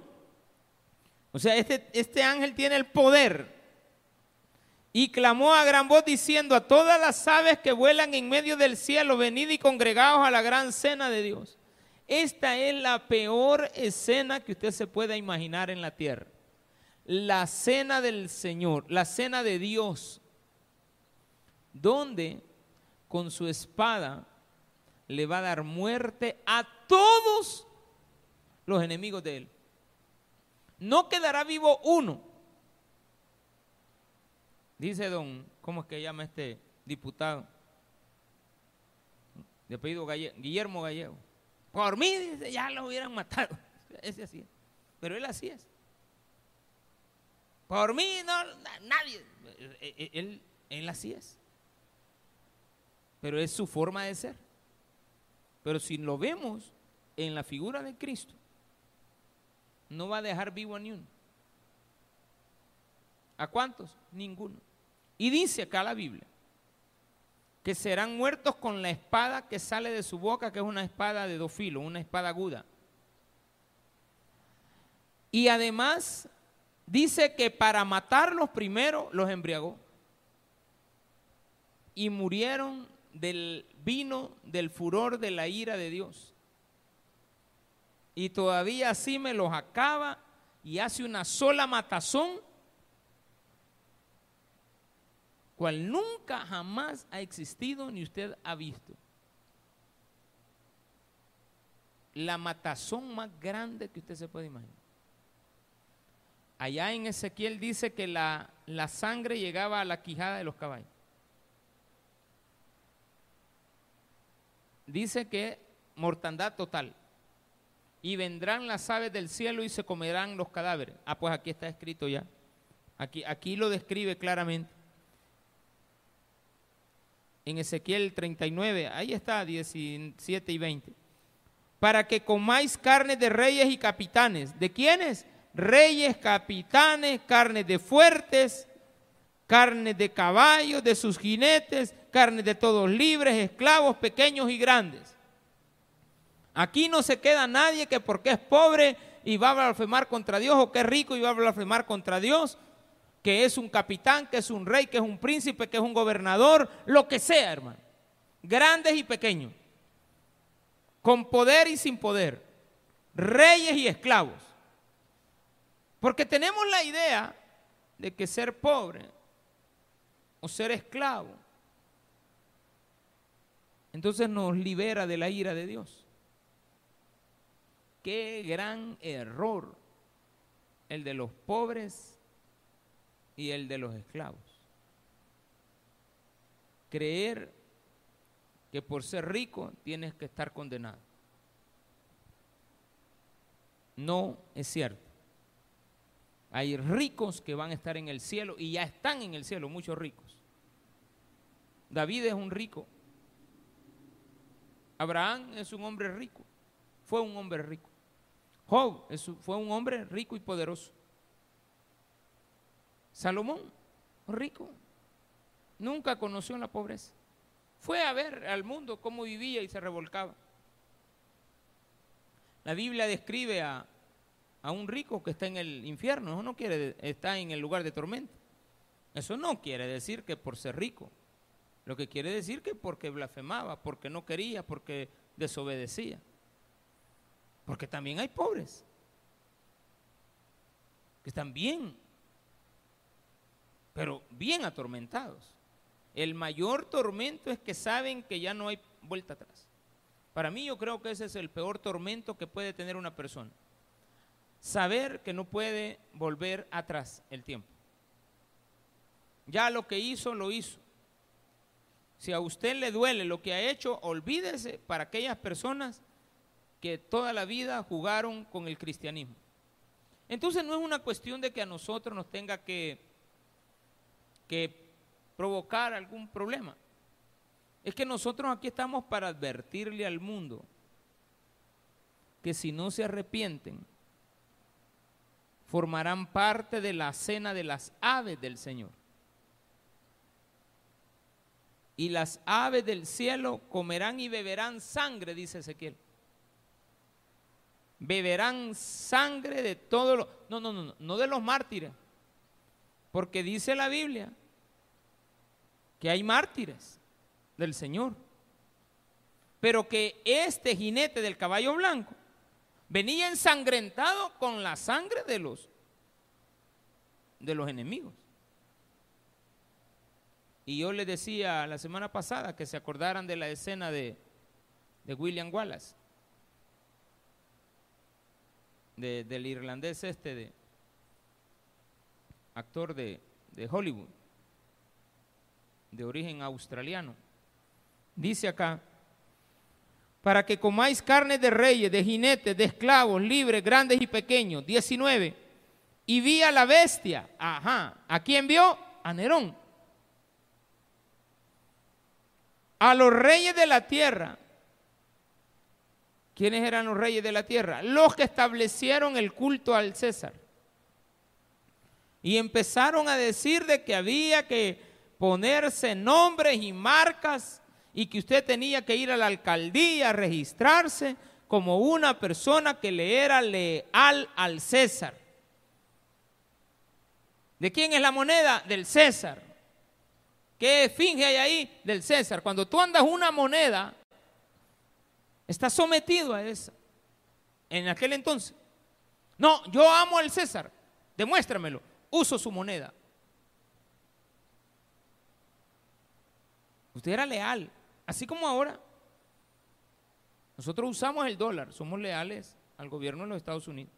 [1.33, 3.53] O sea, este, este ángel tiene el poder.
[4.93, 8.77] Y clamó a gran voz diciendo a todas las aves que vuelan en medio del
[8.77, 11.57] cielo, venid y congregaos a la gran cena de Dios.
[12.07, 16.27] Esta es la peor escena que usted se pueda imaginar en la tierra.
[17.03, 20.21] La cena del Señor, la cena de Dios,
[21.73, 22.41] donde
[23.09, 24.28] con su espada
[25.10, 27.67] le va a dar muerte a todos
[28.65, 29.50] los enemigos de él.
[30.78, 32.22] No quedará vivo uno.
[34.78, 37.45] Dice don, ¿cómo es que llama este diputado?
[39.67, 41.17] De apellido Guillermo Gallego.
[41.72, 43.58] Por mí, dice, ya lo hubieran matado.
[44.04, 44.48] Ese así es.
[45.00, 45.65] Pero él así es.
[47.67, 48.43] Por mí, no,
[48.84, 49.24] nadie.
[50.13, 51.38] Él, él así es.
[53.22, 54.48] Pero es su forma de ser.
[55.63, 56.72] Pero si lo vemos
[57.17, 58.34] en la figura de Cristo,
[59.89, 61.06] no va a dejar vivo a ni uno.
[63.38, 63.89] ¿A cuántos?
[64.12, 64.56] Ninguno.
[65.17, 66.26] Y dice acá la Biblia
[67.63, 71.28] que serán muertos con la espada que sale de su boca, que es una espada
[71.28, 72.65] de dos filos, una espada aguda.
[75.32, 76.28] Y además
[76.86, 79.78] dice que para matarlos primero los embriagó.
[81.93, 86.34] Y murieron del vino del furor de la ira de Dios.
[88.15, 90.19] Y todavía así me los acaba
[90.63, 92.41] y hace una sola matazón,
[95.56, 98.93] cual nunca jamás ha existido ni usted ha visto.
[102.13, 104.80] La matazón más grande que usted se puede imaginar.
[106.58, 110.98] Allá en Ezequiel dice que la, la sangre llegaba a la quijada de los caballos.
[114.91, 115.60] Dice que
[115.95, 116.95] mortandad total.
[118.02, 120.95] Y vendrán las aves del cielo y se comerán los cadáveres.
[121.06, 122.23] Ah, pues aquí está escrito ya.
[122.97, 124.71] Aquí, aquí lo describe claramente.
[127.45, 130.93] En Ezequiel 39, ahí está 17 y 20.
[131.80, 134.58] Para que comáis carne de reyes y capitanes.
[134.60, 135.25] ¿De quiénes?
[135.54, 138.67] Reyes, capitanes, carne de fuertes,
[139.47, 145.15] carne de caballos, de sus jinetes, carne de todos libres, esclavos, pequeños y grandes.
[146.54, 150.56] Aquí no se queda nadie que porque es pobre y va a blasfemar contra Dios
[150.58, 152.58] o que es rico y va a blasfemar contra Dios,
[153.22, 155.93] que es un capitán, que es un rey, que es un príncipe, que es un
[155.93, 157.80] gobernador, lo que sea, hermano.
[158.41, 159.52] Grandes y pequeños,
[161.02, 162.41] con poder y sin poder,
[163.13, 164.41] reyes y esclavos.
[166.00, 167.36] Porque tenemos la idea
[167.98, 169.06] de que ser pobre
[170.39, 171.36] o ser esclavo,
[173.93, 176.06] entonces nos libera de la ira de Dios.
[178.04, 179.75] Qué gran error
[180.88, 182.19] el de los pobres
[183.36, 184.62] y el de los esclavos.
[186.89, 187.54] Creer
[188.71, 190.99] que por ser rico tienes que estar condenado.
[193.95, 195.10] No es cierto.
[196.52, 199.69] Hay ricos que van a estar en el cielo y ya están en el cielo,
[199.69, 200.38] muchos ricos.
[201.89, 202.88] David es un rico.
[204.99, 206.43] Abraham es un hombre rico.
[207.05, 207.89] Fue un hombre rico.
[208.67, 209.07] Job
[209.41, 210.91] fue un hombre rico y poderoso.
[213.12, 213.62] Salomón,
[214.27, 214.69] rico.
[215.79, 217.13] Nunca conoció la pobreza.
[217.79, 220.35] Fue a ver al mundo cómo vivía y se revolcaba.
[222.65, 223.85] La Biblia describe a,
[224.62, 227.83] a un rico que está en el infierno, eso no quiere, está en el lugar
[227.83, 228.33] de tormenta.
[229.13, 231.09] Eso no quiere decir que por ser rico,
[231.89, 236.21] lo que quiere decir que porque blasfemaba, porque no quería, porque desobedecía.
[237.65, 238.86] Porque también hay pobres.
[241.23, 241.97] que están bien,
[243.91, 245.56] pero bien atormentados.
[246.13, 249.67] El mayor tormento es que saben que ya no hay vuelta atrás.
[250.36, 253.49] Para mí yo creo que ese es el peor tormento que puede tener una persona.
[254.60, 257.67] Saber que no puede volver atrás el tiempo.
[259.47, 260.80] Ya lo que hizo, lo hizo.
[262.19, 266.01] Si a usted le duele lo que ha hecho, olvídese para aquellas personas
[266.82, 269.36] que toda la vida jugaron con el cristianismo.
[270.27, 272.99] Entonces no es una cuestión de que a nosotros nos tenga que,
[274.47, 274.75] que
[275.38, 276.75] provocar algún problema.
[277.86, 280.65] Es que nosotros aquí estamos para advertirle al mundo
[282.43, 283.86] que si no se arrepienten,
[285.67, 288.98] formarán parte de la cena de las aves del Señor
[291.99, 295.97] y las aves del cielo comerán y beberán sangre, dice Ezequiel.
[297.99, 300.27] Beberán sangre de todos los...
[300.47, 301.91] No, no, no, no de los mártires.
[303.12, 304.31] Porque dice la Biblia
[305.99, 307.01] que hay mártires
[307.57, 308.15] del Señor.
[309.59, 312.15] Pero que este jinete del caballo blanco
[312.88, 315.67] venía ensangrentado con la sangre de los
[317.41, 318.13] de los enemigos.
[320.69, 324.15] Y yo le decía la semana pasada que se acordaran de la escena de,
[325.17, 325.95] William Wallace,
[328.95, 330.53] del irlandés este, de,
[332.53, 333.19] actor de,
[333.53, 334.10] de Hollywood,
[335.89, 337.15] de origen australiano.
[338.15, 338.79] Dice acá,
[340.21, 344.63] para que comáis carne de reyes, de jinetes, de esclavos, libres, grandes y pequeños.
[344.67, 345.36] 19.
[346.05, 347.27] Y vi a la bestia.
[347.39, 348.03] Ajá.
[348.08, 348.77] ¿A quién vio?
[349.01, 349.58] A Nerón
[352.79, 354.37] a los reyes de la tierra.
[356.33, 357.83] ¿Quiénes eran los reyes de la tierra?
[357.83, 360.33] Los que establecieron el culto al César.
[362.23, 364.81] Y empezaron a decir de que había que
[365.17, 367.61] ponerse nombres y marcas
[367.93, 371.17] y que usted tenía que ir a la alcaldía a registrarse
[371.49, 375.13] como una persona que le era leal al César.
[377.57, 378.63] ¿De quién es la moneda?
[378.65, 379.48] Del César.
[380.60, 382.43] ¿Qué finge hay ahí del César?
[382.43, 383.95] Cuando tú andas una moneda,
[385.48, 386.74] estás sometido a esa.
[387.69, 388.54] En aquel entonces.
[389.38, 390.69] No, yo amo al César.
[391.15, 391.82] Demuéstramelo.
[392.10, 392.93] Uso su moneda.
[396.93, 397.72] Usted era leal.
[398.06, 398.78] Así como ahora.
[400.58, 401.72] Nosotros usamos el dólar.
[401.72, 403.93] Somos leales al gobierno de los Estados Unidos.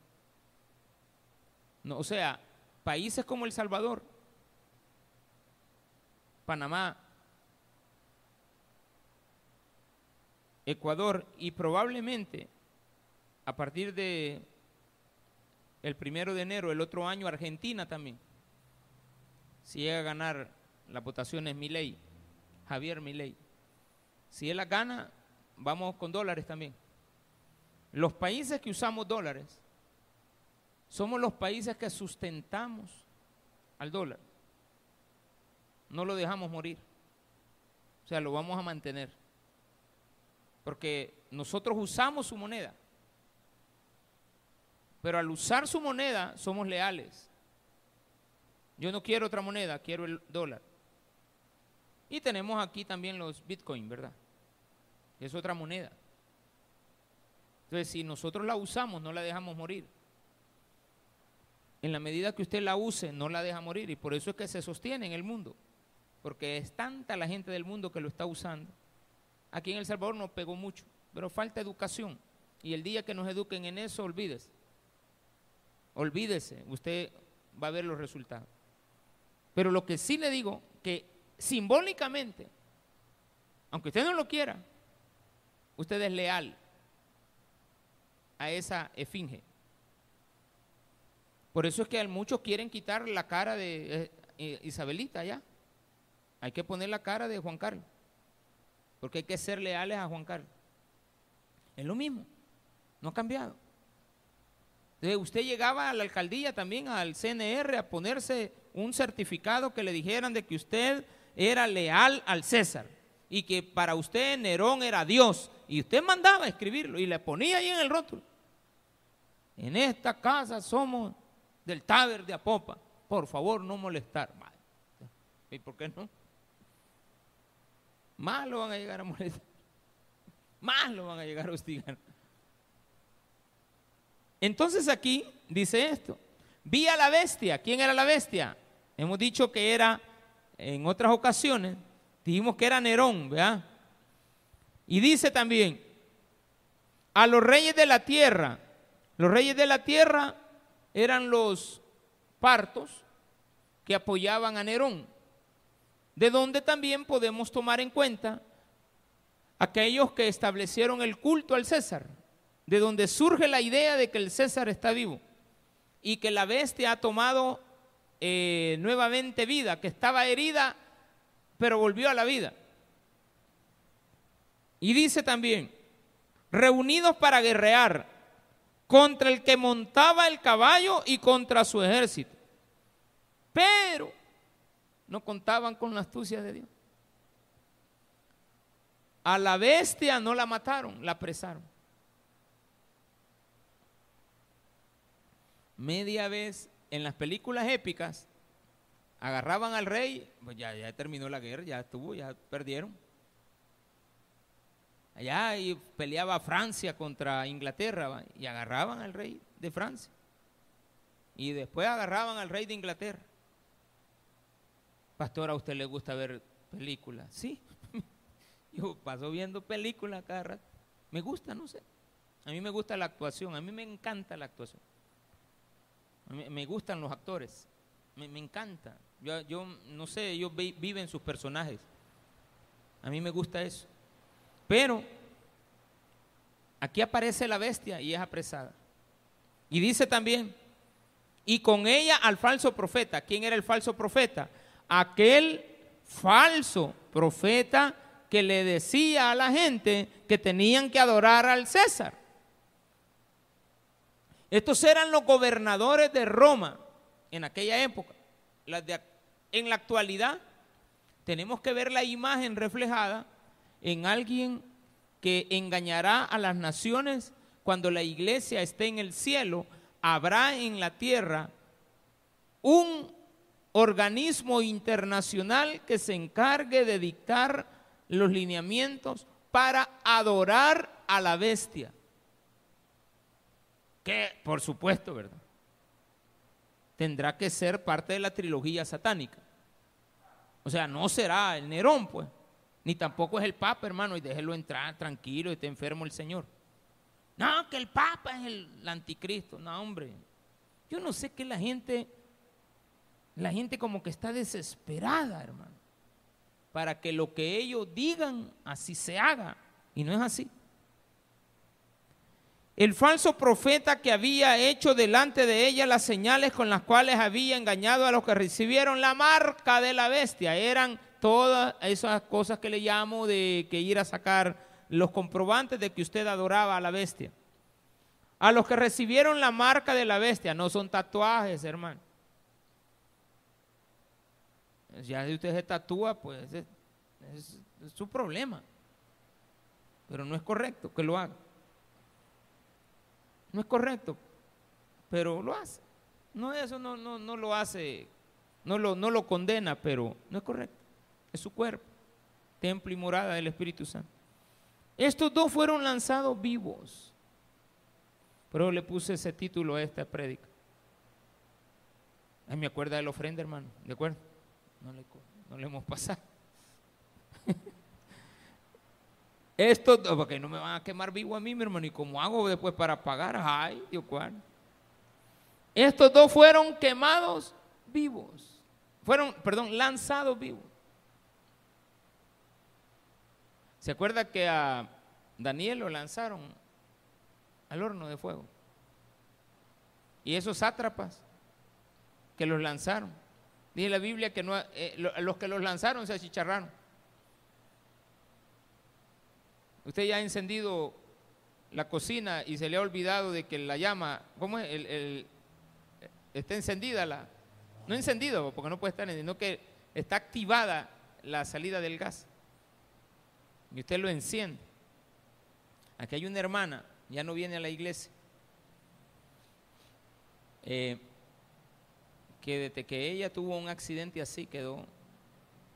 [1.81, 2.39] No, o sea,
[2.83, 4.03] países como El Salvador
[6.51, 6.97] Panamá,
[10.65, 12.49] Ecuador y probablemente
[13.45, 14.41] a partir de
[15.81, 18.19] el primero de enero del otro año Argentina también.
[19.63, 20.51] Si llega a ganar
[20.89, 21.97] las votaciones Milei,
[22.67, 23.33] Javier Milei.
[24.29, 25.09] Si él la gana,
[25.55, 26.75] vamos con dólares también.
[27.93, 29.61] Los países que usamos dólares
[30.89, 32.91] somos los países que sustentamos
[33.79, 34.19] al dólar
[35.91, 36.77] no lo dejamos morir.
[38.05, 39.09] O sea, lo vamos a mantener.
[40.63, 42.73] Porque nosotros usamos su moneda.
[45.01, 47.29] Pero al usar su moneda somos leales.
[48.77, 50.61] Yo no quiero otra moneda, quiero el dólar.
[52.09, 54.11] Y tenemos aquí también los bitcoins, ¿verdad?
[55.19, 55.91] Es otra moneda.
[57.65, 59.85] Entonces, si nosotros la usamos, no la dejamos morir.
[61.81, 63.89] En la medida que usted la use, no la deja morir.
[63.89, 65.55] Y por eso es que se sostiene en el mundo
[66.21, 68.71] porque es tanta la gente del mundo que lo está usando.
[69.51, 72.19] Aquí en El Salvador nos pegó mucho, pero falta educación.
[72.63, 74.49] Y el día que nos eduquen en eso, olvídese.
[75.93, 77.11] Olvídese, usted
[77.61, 78.47] va a ver los resultados.
[79.53, 81.05] Pero lo que sí le digo, que
[81.37, 82.47] simbólicamente,
[83.71, 84.63] aunque usted no lo quiera,
[85.75, 86.55] usted es leal
[88.37, 89.43] a esa esfinge.
[91.51, 95.41] Por eso es que muchos quieren quitar la cara de eh, eh, Isabelita ya.
[96.41, 97.85] Hay que poner la cara de Juan Carlos,
[98.99, 100.49] porque hay que ser leales a Juan Carlos.
[101.77, 102.25] Es lo mismo,
[102.99, 103.55] no ha cambiado.
[105.19, 110.33] Usted llegaba a la alcaldía también, al CNR, a ponerse un certificado que le dijeran
[110.33, 112.85] de que usted era leal al César
[113.29, 115.49] y que para usted Nerón era Dios.
[115.67, 118.21] Y usted mandaba a escribirlo y le ponía ahí en el rótulo.
[119.57, 121.13] En esta casa somos
[121.65, 122.77] del Taber de Apopa.
[123.07, 124.31] Por favor, no molestar.
[125.49, 126.07] ¿Y por qué no?
[128.21, 129.41] Más lo van a llegar a molestar,
[130.61, 131.97] más lo van a llegar a hostigar.
[134.39, 136.17] Entonces aquí dice esto,
[136.63, 137.57] Vi a la bestia.
[137.57, 138.55] ¿Quién era la bestia?
[138.97, 139.99] Hemos dicho que era,
[140.57, 141.75] en otras ocasiones,
[142.23, 143.63] dijimos que era Nerón, ¿verdad?
[144.85, 145.81] Y dice también,
[147.13, 148.59] a los reyes de la tierra,
[149.17, 150.35] los reyes de la tierra
[150.93, 151.81] eran los
[152.39, 152.91] partos
[153.85, 155.07] que apoyaban a Nerón,
[156.21, 158.43] de donde también podemos tomar en cuenta
[159.57, 162.05] aquellos que establecieron el culto al César,
[162.67, 165.19] de donde surge la idea de que el César está vivo
[165.99, 167.59] y que la bestia ha tomado
[168.19, 170.75] eh, nuevamente vida, que estaba herida,
[171.57, 172.53] pero volvió a la vida.
[174.79, 175.71] Y dice también,
[176.51, 178.05] reunidos para guerrear
[178.85, 182.37] contra el que montaba el caballo y contra su ejército.
[183.51, 184.20] Pero
[185.11, 186.67] no contaban con la astucia de Dios.
[189.25, 191.61] A la bestia no la mataron, la apresaron.
[195.75, 198.25] Media vez en las películas épicas
[199.19, 202.95] agarraban al rey, pues ya, ya terminó la guerra, ya estuvo, ya perdieron.
[205.13, 210.09] Allá y peleaba Francia contra Inglaterra y agarraban al rey de Francia.
[211.35, 213.19] Y después agarraban al rey de Inglaterra.
[215.21, 216.41] Pastor, ¿a usted le gusta ver
[216.71, 217.27] películas?
[217.29, 217.61] Sí.
[218.71, 220.67] Yo paso viendo películas cada rato.
[221.11, 221.83] Me gusta, no sé.
[222.43, 224.81] A mí me gusta la actuación, a mí me encanta la actuación.
[226.49, 227.67] Me gustan los actores,
[228.15, 228.97] me, encanta.
[229.19, 231.79] Yo, yo, no sé, ellos viven sus personajes.
[233.03, 233.85] A mí me gusta eso.
[234.67, 235.03] Pero
[236.79, 238.73] aquí aparece la bestia y es apresada.
[239.69, 240.55] Y dice también,
[241.45, 243.21] y con ella al falso profeta.
[243.21, 244.49] ¿Quién era el falso profeta?
[244.93, 245.65] Aquel
[246.03, 247.95] falso profeta
[248.29, 252.13] que le decía a la gente que tenían que adorar al César.
[254.49, 256.77] Estos eran los gobernadores de Roma
[257.31, 258.13] en aquella época.
[258.65, 260.39] en la actualidad
[261.23, 263.25] tenemos que ver la imagen reflejada
[263.81, 264.61] en alguien
[265.21, 267.31] que engañará a las naciones
[267.63, 269.65] cuando la iglesia esté en el cielo,
[270.01, 271.49] habrá en la tierra
[272.61, 273.20] un
[273.71, 277.67] organismo internacional que se encargue de dictar
[278.09, 281.93] los lineamientos para adorar a la bestia.
[284.03, 285.37] Que, por supuesto, ¿verdad?
[286.95, 289.39] Tendrá que ser parte de la trilogía satánica.
[290.63, 292.27] O sea, no será el Nerón, pues.
[292.83, 296.45] Ni tampoco es el Papa, hermano, y déjelo entrar tranquilo, esté enfermo el Señor.
[297.37, 299.57] No, que el Papa es el, anticristo.
[299.59, 300.13] No, hombre.
[300.89, 302.07] Yo no sé qué la gente,
[303.41, 305.71] la gente como que está desesperada, hermano,
[306.71, 309.57] para que lo que ellos digan así se haga.
[309.95, 310.47] Y no es así.
[312.75, 317.57] El falso profeta que había hecho delante de ella las señales con las cuales había
[317.57, 322.69] engañado a los que recibieron la marca de la bestia eran todas esas cosas que
[322.69, 324.55] le llamo de que ir a sacar
[324.87, 327.31] los comprobantes de que usted adoraba a la bestia.
[328.37, 332.10] A los que recibieron la marca de la bestia, no son tatuajes, hermano.
[335.03, 336.65] Ya si usted se tatúa, pues es,
[337.35, 338.61] es su problema.
[340.07, 341.35] Pero no es correcto que lo haga.
[343.51, 344.17] No es correcto,
[345.09, 345.81] pero lo hace.
[346.33, 348.07] No, eso no, no, no lo hace,
[348.63, 350.81] no lo, no lo condena, pero no es correcto
[351.31, 351.85] es su cuerpo,
[352.59, 354.09] templo y morada del Espíritu Santo.
[354.97, 357.13] Estos dos fueron lanzados vivos.
[358.51, 360.47] Pero le puse ese título a esta prédica.
[362.47, 364.17] Ay, me acuerda de la ofrenda, hermano, ¿de acuerdo?
[364.81, 366.19] No le, hemos pasado.
[369.57, 372.47] Esto, porque no me van a quemar vivo a mí, mi hermano, y cómo hago
[372.47, 374.33] después para pagar, ay, Dios cuál.
[375.75, 377.53] Estos dos fueron quemados
[377.87, 378.59] vivos.
[379.03, 380.63] Fueron, perdón, lanzados vivos.
[383.79, 384.87] ¿Se acuerda que a
[385.37, 386.41] Daniel lo lanzaron
[387.69, 388.45] al horno de fuego?
[390.23, 391.21] Y esos sátrapas
[392.37, 393.20] que los lanzaron.
[393.73, 396.69] Dice la Biblia que no, eh, los que los lanzaron se achicharraron.
[399.85, 400.93] Usted ya ha encendido
[401.71, 405.25] la cocina y se le ha olvidado de que la llama, ¿cómo es?
[406.33, 407.27] Está encendida la,
[407.87, 409.59] no encendida porque no puede estar, sino que
[409.95, 410.89] está activada
[411.23, 412.25] la salida del gas
[413.73, 414.59] y usted lo enciende.
[415.97, 418.11] Aquí hay una hermana, ya no viene a la iglesia,
[420.63, 420.97] eh,
[422.41, 424.85] que desde que ella tuvo un accidente así quedó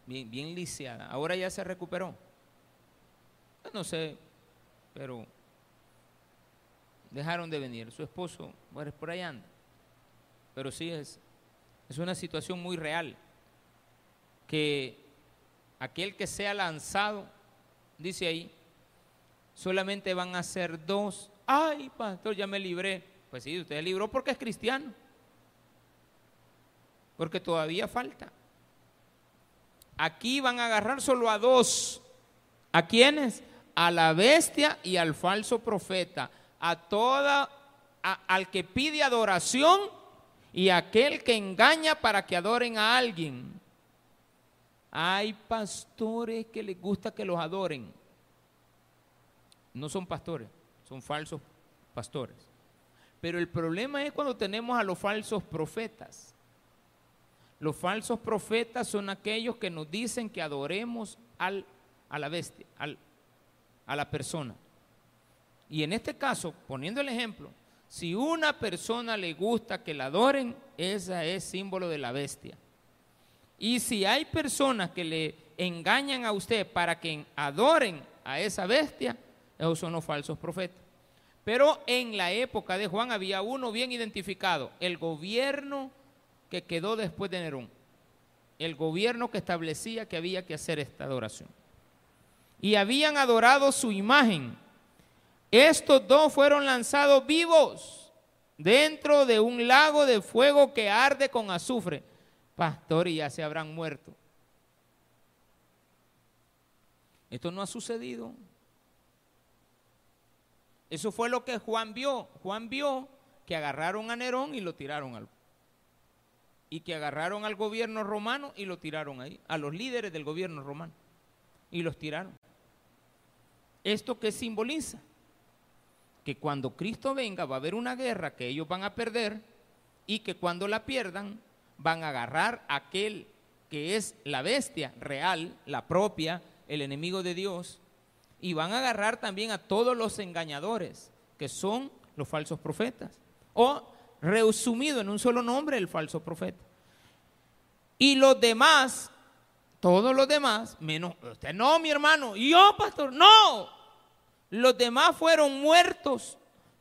[0.05, 1.07] bien, lisiada.
[1.07, 2.15] Ahora ya se recuperó.
[3.73, 4.17] No sé,
[4.93, 5.25] pero
[7.11, 7.91] dejaron de venir.
[7.91, 9.45] Su esposo, bueno, por ahí anda.
[10.53, 11.19] pero sí es,
[11.89, 13.15] es una situación muy real.
[14.47, 15.03] Que
[15.79, 17.27] aquel que sea lanzado,
[17.97, 18.51] dice ahí,
[19.53, 21.31] solamente van a ser dos.
[21.45, 23.03] Ay, pastor, ya me libré.
[23.29, 24.93] Pues sí, usted libró porque es cristiano.
[27.17, 28.31] Porque todavía falta.
[29.97, 32.01] Aquí van a agarrar solo a dos.
[32.71, 33.43] ¿A quiénes?
[33.75, 36.29] A la bestia y al falso profeta.
[36.59, 37.49] A toda,
[38.27, 39.79] al que pide adoración
[40.51, 43.59] y aquel que engaña para que adoren a alguien.
[44.91, 47.91] Hay pastores que les gusta que los adoren.
[49.73, 50.47] No son pastores,
[50.87, 51.41] son falsos
[51.93, 52.37] pastores.
[53.19, 56.34] Pero el problema es cuando tenemos a los falsos profetas.
[57.65, 61.65] Los falsos profetas son aquellos que nos dicen que adoremos al,
[62.09, 62.95] a la bestia, al,
[63.87, 64.53] a la persona.
[65.67, 67.49] Y en este caso, poniendo el ejemplo,
[67.87, 72.55] si una persona le gusta que la adoren, esa es símbolo de la bestia.
[73.57, 79.17] Y si hay personas que le engañan a usted para que adoren a esa bestia,
[79.57, 80.83] esos son los falsos profetas.
[81.43, 85.89] Pero en la época de Juan había uno bien identificado, el gobierno
[86.55, 87.69] que quedó después de Nerón,
[88.59, 91.49] el gobierno que establecía que había que hacer esta adoración.
[92.61, 94.57] Y habían adorado su imagen.
[95.51, 98.09] Estos dos fueron lanzados vivos
[98.57, 102.01] dentro de un lago de fuego que arde con azufre.
[102.55, 104.13] Pastor, y ya se habrán muerto.
[107.29, 108.31] Esto no ha sucedido.
[110.89, 112.29] Eso fue lo que Juan vio.
[112.41, 113.09] Juan vio
[113.45, 115.27] que agarraron a Nerón y lo tiraron al
[116.75, 120.61] y que agarraron al gobierno romano y lo tiraron ahí, a los líderes del gobierno
[120.61, 120.91] romano,
[121.71, 122.37] y los tiraron.
[123.81, 124.99] ¿Esto qué simboliza?
[126.25, 129.39] Que cuando Cristo venga va a haber una guerra que ellos van a perder
[130.05, 131.39] y que cuando la pierdan
[131.77, 133.25] van a agarrar a aquel
[133.69, 137.79] que es la bestia real, la propia, el enemigo de Dios,
[138.41, 143.17] y van a agarrar también a todos los engañadores, que son los falsos profetas.
[143.53, 146.63] O resumido en un solo nombre, el falso profeta.
[147.97, 149.09] Y los demás,
[149.79, 153.69] todos los demás, menos usted no, mi hermano, y yo, pastor, no.
[154.49, 156.37] Los demás fueron muertos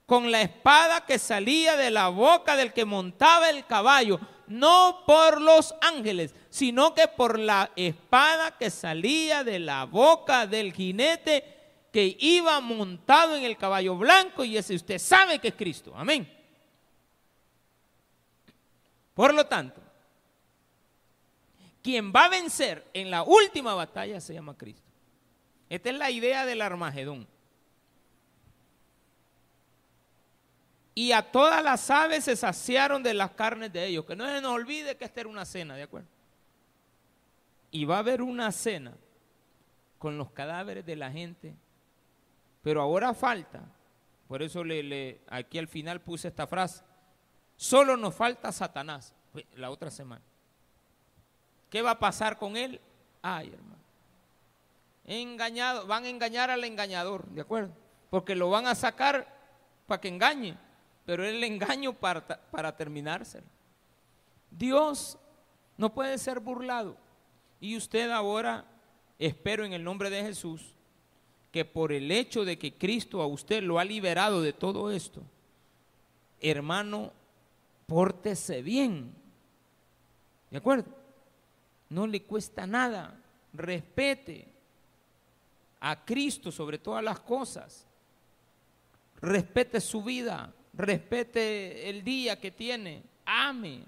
[0.07, 5.41] con la espada que salía de la boca del que montaba el caballo, no por
[5.41, 11.55] los ángeles, sino que por la espada que salía de la boca del jinete
[11.91, 15.95] que iba montado en el caballo blanco y ese usted sabe que es Cristo.
[15.97, 16.29] Amén.
[19.15, 19.81] Por lo tanto,
[21.83, 24.83] quien va a vencer en la última batalla se llama Cristo.
[25.69, 27.27] Esta es la idea del Armagedón.
[30.95, 34.05] Y a todas las aves se saciaron de las carnes de ellos.
[34.05, 36.09] Que no se nos olvide que esta era una cena, ¿de acuerdo?
[37.71, 38.95] Y va a haber una cena
[39.99, 41.55] con los cadáveres de la gente.
[42.63, 43.63] Pero ahora falta,
[44.29, 44.63] por eso
[45.29, 46.83] aquí al final puse esta frase,
[47.57, 49.13] Solo nos falta Satanás
[49.57, 50.23] la otra semana.
[51.71, 52.81] ¿Qué va a pasar con él?
[53.23, 53.75] Ay, hermano.
[55.07, 57.73] Engañado, van a engañar al engañador, ¿de acuerdo?
[58.11, 59.27] Porque lo van a sacar
[59.87, 60.57] para que engañe,
[61.05, 63.47] pero es el engaño para, para terminárselo.
[64.51, 65.19] Dios
[65.77, 66.97] no puede ser burlado.
[67.61, 68.65] Y usted ahora,
[69.19, 70.75] espero en el nombre de Jesús,
[71.51, 75.23] que por el hecho de que Cristo a usted lo ha liberado de todo esto,
[76.41, 77.13] hermano,
[77.87, 79.15] pórtese bien.
[80.51, 80.91] ¿De acuerdo?
[81.89, 83.21] No le cuesta nada.
[83.53, 84.49] Respete
[85.81, 87.87] a Cristo sobre todas las cosas.
[89.21, 90.53] Respete su vida.
[90.73, 93.03] Respete el día que tiene.
[93.25, 93.85] Ame.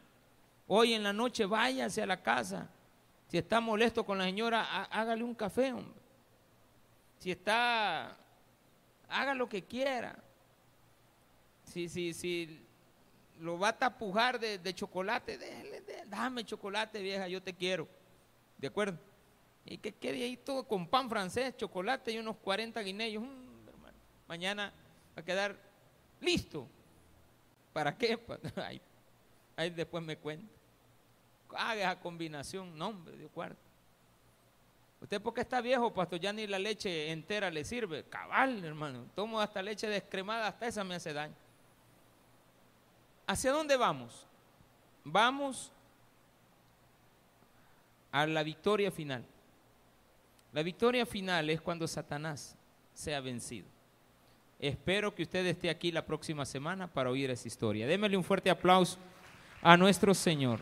[0.68, 2.68] Hoy en la noche váyase a la casa.
[3.28, 6.00] Si está molesto con la señora, hágale un café, hombre.
[7.18, 8.16] Si está,
[9.08, 10.16] haga lo que quiera.
[11.64, 12.65] Si, si, si
[13.40, 15.38] lo va a tapujar de, chocolate,
[16.06, 17.88] dame chocolate vieja, yo te quiero.
[18.58, 18.98] ¿De acuerdo?
[19.64, 23.24] Y que quede ahí todo con pan francés, chocolate y unos 40 guineos.
[23.24, 24.72] Mm, mañana
[25.16, 25.56] va a quedar
[26.20, 26.66] listo.
[27.72, 28.18] ¿Para qué?
[29.56, 30.46] Ahí, después me cuenta.
[31.50, 33.60] Haga esa combinación, nombre de cuarto.
[35.00, 38.04] Usted porque está viejo, pastor, ya ni la leche entera le sirve.
[38.04, 39.06] Cabal, hermano.
[39.14, 41.34] Tomo hasta leche descremada, hasta esa me hace daño.
[43.26, 44.26] ¿Hacia dónde vamos?
[45.04, 45.72] Vamos
[48.12, 49.24] a la victoria final.
[50.52, 52.56] La victoria final es cuando Satanás
[52.94, 53.66] sea vencido.
[54.58, 57.86] Espero que usted esté aquí la próxima semana para oír esa historia.
[57.86, 58.98] Démele un fuerte aplauso
[59.60, 60.60] a nuestro Señor.